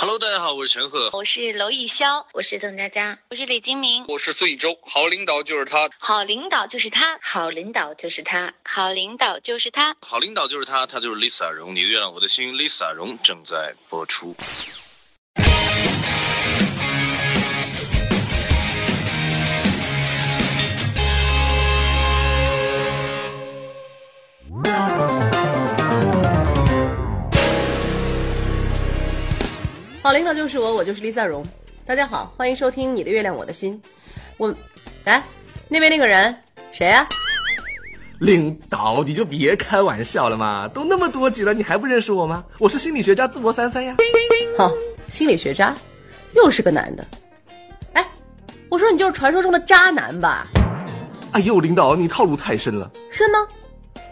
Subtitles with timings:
[0.00, 4.78] Hello，大家好，我是陈赫，我是娄艺潇，我是邓家佳，我是李金铭，我是孙艺洲。
[4.82, 14.36] 好领导就是他，好领导就是他，好领导就是他，好领导就是他，好领导就是他，他就是 Lisa 荣，你的月亮我的心，Lisa 荣正在播出。
[30.18, 31.46] 领导就是我，我就是 Lisa 荣。
[31.86, 33.80] 大家好，欢迎收听《你的月亮我的心》。
[34.36, 34.52] 我，
[35.04, 35.22] 哎，
[35.68, 36.36] 那边那个人
[36.72, 37.06] 谁呀、
[38.18, 40.66] 领导，你就别开玩笑了嘛！
[40.74, 42.44] 都那么多集了，你还不认识我吗？
[42.58, 43.94] 我是心理学家淄博三三呀。
[44.56, 44.72] 好、
[45.06, 45.72] 心理学渣，
[46.34, 47.06] 又是个男的。
[47.92, 48.04] 哎，
[48.70, 50.48] 我说你就是传说中的渣男吧？
[51.30, 52.90] 哎呦，领导，你套路太深了。
[53.08, 53.38] 是吗？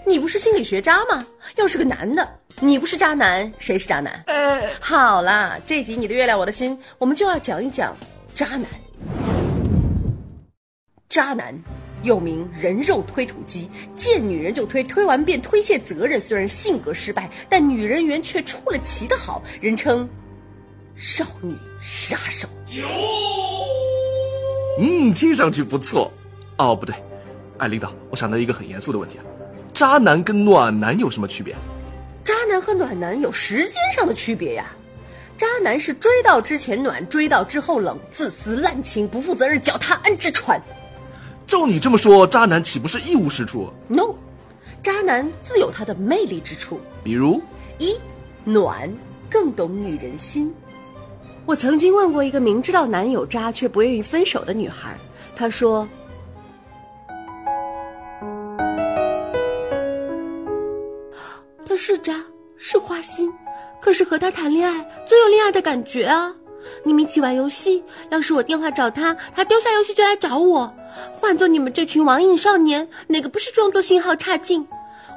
[0.06, 1.26] 你不是心理学渣吗？
[1.56, 4.24] 又是个男的，你不是渣男，谁是渣男？
[4.28, 7.94] 哎，好啦，这集你的月亮我的心，我们就要讲一讲
[8.34, 8.64] 渣男。
[11.10, 11.54] 渣男
[12.02, 16.18] 又名人肉推土机，见女人就推，推完便推卸责任。
[16.18, 20.08] 虽然性格失败，但女人缘却出了奇的好，人称
[20.96, 22.48] 少女杀手。
[24.80, 26.10] 嗯，听上去不错。
[26.56, 26.94] 哦，不对，
[27.58, 29.24] 哎，领导，我想到一个很严肃的问题啊，
[29.74, 31.54] 渣男跟暖男有什么区别？
[32.60, 34.66] 和暖男有时间上的区别呀。
[35.38, 40.60] 渣男是追到之前暖，追到之后冷，自私滥情，不负责任，脚踏安之船。
[41.46, 44.14] 照你这么说，渣男岂不是一无是处？No，
[44.82, 46.80] 渣男自有他的魅力之处。
[47.04, 47.42] 比如，
[47.78, 47.96] 一，
[48.44, 48.90] 暖，
[49.30, 50.54] 更懂女人心。
[51.44, 54.98] 我曾经问过一个明知道男友渣却不愿意分手的女孩，
[55.36, 55.86] 她说
[61.68, 62.24] ：“他是渣，
[62.58, 63.32] 是花心，
[63.80, 66.34] 可是和他谈恋爱最有恋爱的感觉啊！
[66.82, 70.72] 你们一起玩游戏，要是我电话找他，他丢下游戏就来找我。
[71.12, 74.66] 换做你们这群网瘾少年，哪个不是装作信号差劲？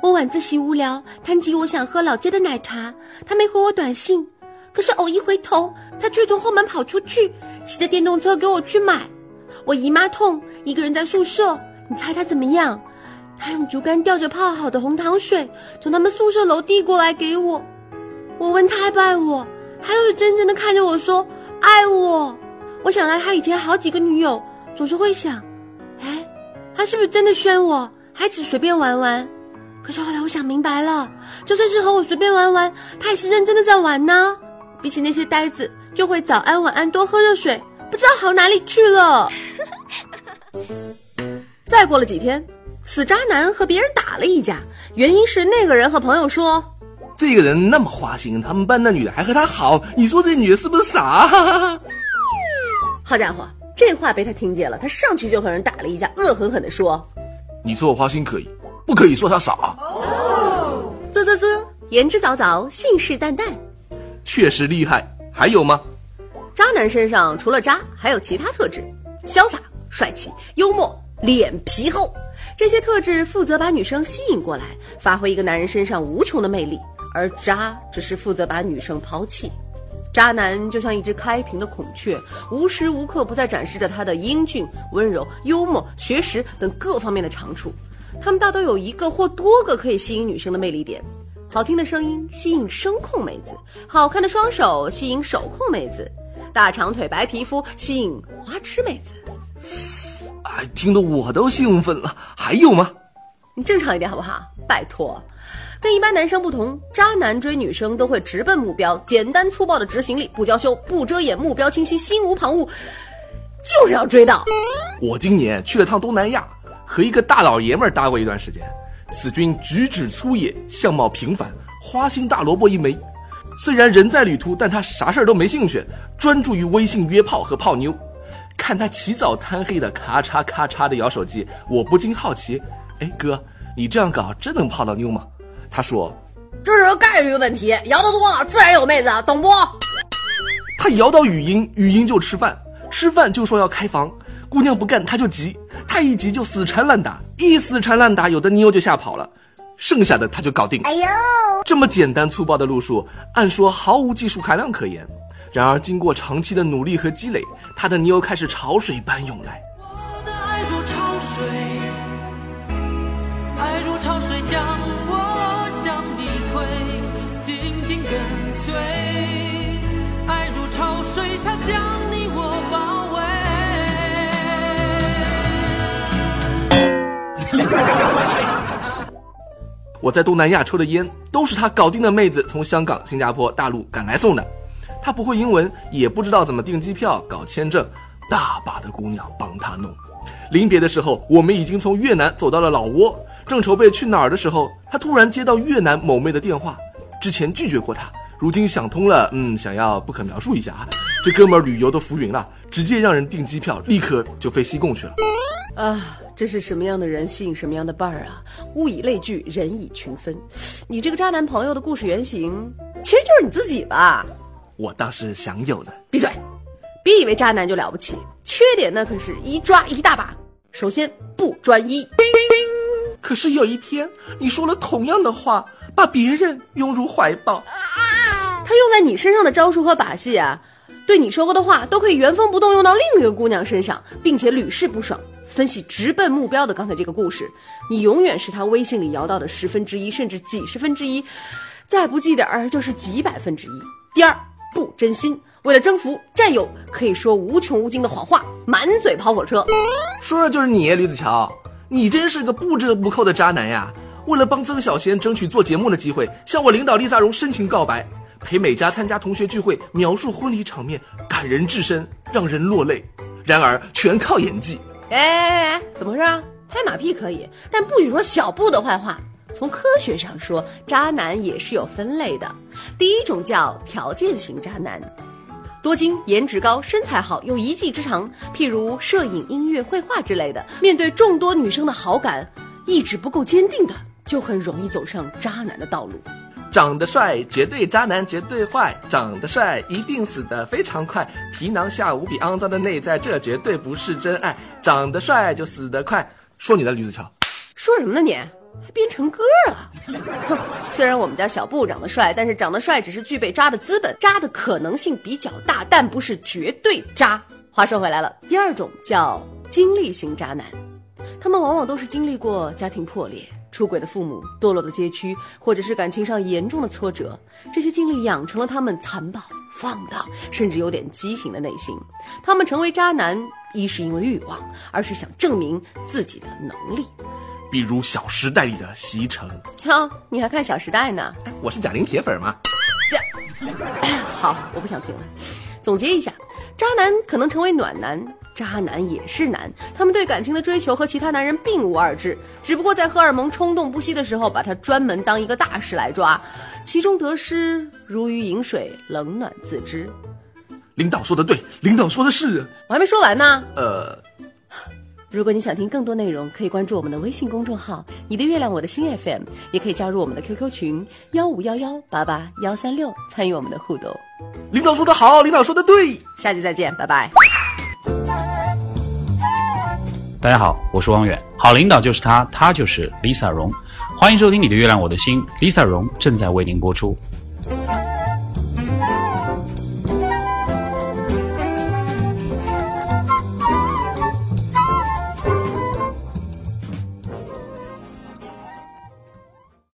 [0.03, 2.93] 我晚自习无聊，谈起我想喝老街的奶茶，
[3.25, 4.27] 他没回我短信，
[4.73, 7.33] 可是偶一回头，他却从后门跑出去，
[7.65, 9.01] 骑着电动车给我去买。
[9.65, 12.79] 我姨妈痛，一个人在宿舍，你猜他怎么样？
[13.39, 15.49] 他用竹竿吊着泡好的红糖水，
[15.81, 17.61] 从他们宿舍楼递过来给我。
[18.37, 19.47] 我问他爱不爱我，
[19.81, 21.25] 他又是真正的看着我说
[21.61, 22.35] 爱我。
[22.83, 24.41] 我想到他以前好几个女友，
[24.75, 25.41] 总是会想，
[26.01, 26.27] 哎，
[26.75, 29.27] 他是不是真的宣我，还只随便玩玩？
[29.81, 31.09] 可是后来我想明白了，
[31.45, 34.37] 就算是和我随便玩玩，他也是认真的在玩呢。
[34.81, 37.61] 比起那些呆子，就会早安晚安，多喝热水，
[37.91, 39.29] 不知道好哪里去了。
[41.67, 42.45] 再过了几天，
[42.91, 44.57] 此渣男和别人打了一架，
[44.95, 46.63] 原因是那个人和朋友说，
[47.15, 51.27] 这个人那么花心，他们班那女的还和他好，你说这女的是不是傻？
[51.27, 51.79] 哈哈哈
[53.03, 57.07] 好家伙，这话被他听见了，他上去就和人打了一架，恶狠狠地说
[57.63, 58.49] 你说我花心可以，
[58.87, 59.77] 不可以说他傻。
[61.13, 61.45] ：“啧啧啧，
[61.89, 63.43] 言之凿凿，信誓旦旦。”
[64.25, 65.07] 确实厉害。
[65.31, 65.79] 还有吗？
[66.55, 68.83] 渣男身上除了渣，还有其他特质：
[69.27, 72.11] 潇洒、帅气、幽默、脸皮厚。
[72.59, 74.65] 这些特质负责把女生吸引过来，
[74.99, 76.77] 发挥一个男人身上无穷的魅力；
[77.13, 79.49] 而渣只是负责把女生抛弃。
[80.13, 82.19] 渣男就像一只开屏的孔雀，
[82.51, 87.71] 无时无刻不在展示着他的英俊、温柔、幽默、学识等各方面的长处。
[88.21, 91.01] 他们大都有一个或多个可以吸引女生的魅力点。
[91.49, 93.55] 好听的声音吸引声控妹子，
[93.87, 96.11] 好看的双手吸引手控妹子，
[96.51, 99.11] 大长腿白皮肤吸引花痴妹子。
[100.43, 102.15] 哎，听得我都兴奋了。
[102.35, 102.91] 还有吗？
[103.55, 104.41] 你正常一点好不好？
[104.67, 105.21] 拜托，
[105.81, 112.65] 跟一般男生不同，渣男追女生都会直奔目标，简单粗暴的执行力，不娇羞，不遮掩，目标清晰，心无旁骛，
[113.63, 114.45] 就是要追到。
[115.01, 116.47] 我今年去了趟东南亚，
[116.85, 118.63] 和一个大老爷们儿搭过一段时间。
[119.11, 121.51] 此君举止粗野，相貌平凡，
[121.81, 122.97] 花心大萝卜一枚。
[123.65, 125.83] 虽然人在旅途，但他啥事儿都没兴趣，
[126.17, 127.93] 专注于微信约炮和泡妞。
[128.69, 132.61] 看他起早贪黑的咔嚓咔嚓的摇手机，我不禁好奇：
[132.99, 133.43] 哎哥，
[133.75, 135.25] 你这样搞真能泡到妞吗？
[135.71, 136.15] 他说
[136.63, 139.49] 这是个概率问题，摇的多了自然有妹子，懂不？
[140.77, 142.55] 他摇到语音，语音就吃饭，
[142.91, 144.07] 吃饭就说要开房，
[144.47, 145.57] 姑娘不干他就急，
[145.87, 149.27] 他一急就死缠烂打，一死缠烂打，有的妞就吓跑了，
[149.77, 150.79] 剩下的他就搞定。
[150.83, 151.07] 哎呦，
[151.65, 155.07] 这么简单粗暴的路数，按说毫无技术含量可言，
[155.51, 157.41] 然而，经过长期的努力和积累，
[157.75, 159.59] 他的妞开始潮水般涌来。
[159.79, 161.43] 我的爱如潮水，
[163.57, 164.63] 爱如潮水将
[165.07, 166.63] 我向你推，
[167.41, 168.11] 紧紧跟
[168.53, 168.75] 随。
[170.27, 171.81] 爱如潮水，它将
[172.11, 173.19] 你我包围。
[179.99, 184.47] 我在东南亚抽的烟，都是他搞定的妹子从香港、新加坡、大陆赶来送的。
[185.01, 187.87] 他不会英文，也不知道怎么订机票、搞签证，
[188.29, 189.93] 大把的姑娘帮他弄。
[190.51, 193.15] 临别的时候，我们已经从越南走到了老挝，
[193.47, 196.77] 正筹备去哪儿的时候，他突然接到越南某妹的电话，
[197.21, 200.87] 之前拒绝过他，如今想通了，嗯，想要不可描述一下啊。
[201.23, 205.13] 这哥们儿旅游都浮云了，直接让人订机票，立刻就飞西贡去了。
[205.75, 208.41] 啊，这是什么样的人吸引什么样的伴儿啊？
[208.75, 210.35] 物以类聚，人以群分。
[210.87, 212.73] 你这个渣男朋友的故事原型，
[213.03, 214.25] 其实就是你自己吧？
[214.79, 215.91] 我倒是想有的。
[216.09, 216.29] 闭嘴！
[217.03, 218.15] 别以为渣男就了不起，
[218.45, 220.33] 缺点那可是一抓一大把。
[220.71, 222.07] 首先不专一，
[223.19, 224.09] 可是有一天
[224.39, 227.61] 你说了同样的话，把别人拥入怀抱，
[228.65, 230.61] 他用在你身上的招数和把戏啊，
[231.05, 235.19] 对你说过的话都可以原封不动用到另一个姑娘身上，并且屡试不爽。
[235.47, 237.49] 分析直奔目标的刚才这个故事，
[237.89, 241.25] 你永远是他微信里摇到的十分之一，甚至几十分之一，
[241.87, 243.71] 再不济点儿就是几百分之一。
[244.13, 244.39] 第二，不
[244.99, 249.65] 真心，为了征服战友，可以说无穷无尽的谎话，满嘴跑火车。
[250.19, 251.49] 说的就是你，吕子乔，
[251.87, 253.93] 你真是个不折不扣的渣男呀！
[254.27, 258.05] 为了帮曾小贤争取做节目的机会，向我领导丽萨荣深情告白，
[258.41, 260.99] 陪美嘉参加同学聚会，描述婚礼场面，
[261.29, 263.01] 感人至深，让人落泪。
[263.45, 264.77] 然而全靠演技。
[265.11, 266.43] 哎哎哎，怎么回事啊？
[266.67, 269.17] 拍马屁可以，但不许说小布的坏话。
[269.59, 272.49] 从科学上说，渣男也是有分类的。
[272.97, 275.01] 第一种叫条件型渣男，
[275.83, 280.65] 多金、颜值高、身材好，有一技之长，譬如摄影、音乐、绘画之类的。
[280.81, 282.49] 面对众多女生的好感，
[282.85, 283.93] 意志不够坚定的，
[284.25, 286.13] 就很容易走上渣男的道路。
[286.71, 294.55] 长得帅绝对渣男绝对坏，长得帅一定死得非常快，皮囊下无比肮脏的内在，这绝对不是真爱。
[294.81, 296.25] 长得帅就死得快，
[296.57, 297.29] 说你的吕子乔，
[297.75, 298.37] 说什么呢你？
[298.83, 299.89] 还编成歌啊！
[300.47, 300.57] 哼，
[300.93, 307.41] 虽然我们家小布长得帅，但是长得帅只是具备渣的资本，渣的可能性比较大，但不是绝对渣。
[307.71, 310.65] 话说回来了，第二种叫经历型渣男，
[311.39, 313.47] 他们往往都是经历过家庭破裂。
[313.71, 317.39] 出轨的父母、堕落的街区，或者是感情上严重的挫折，
[317.71, 319.39] 这些经历养成了他们残暴、
[319.75, 321.95] 放荡，甚至有点畸形的内心。
[322.43, 323.39] 他们成为渣男，
[323.75, 324.59] 一是因为欲望，
[324.91, 325.79] 二是想证明
[326.11, 327.05] 自己的能力。
[327.71, 329.49] 比如《小时代》里的席城。
[329.83, 331.33] 哈，你还看《小时代》呢？
[331.61, 332.55] 我是贾玲铁粉嘛。
[333.09, 333.17] 这，
[334.39, 335.21] 好，我不想听了。
[335.83, 336.33] 总结一下，
[336.77, 338.21] 渣男可能成为暖男。
[338.55, 346.41] 渣男也是男，他们对感情的追求和其他男人并无二致，只不过在荷尔蒙冲动不息的时候，把他专门当一个大事来抓，
[346.83, 350.09] 其中得失如鱼饮水，冷暖自知。
[350.95, 353.63] 领导说的对，领导说的是，我还没说完呢。
[353.77, 354.21] 呃，
[355.31, 364.11] 如果你想听更多内容，可以关注我们的微信公众号“你的月亮我的心 FM”，也可以加入我们的 QQ 群幺五幺幺八八幺三六，参与我们的互动。
[364.71, 367.29] 领导说的好，领导说的对，下期再见，拜拜。
[370.41, 371.39] 大家好，我是汪远。
[371.55, 373.71] 好领导就是他，他就是 Lisa 荣。
[374.17, 377.15] 欢迎收听《你的月亮我的心》，Lisa 荣正在为您播出。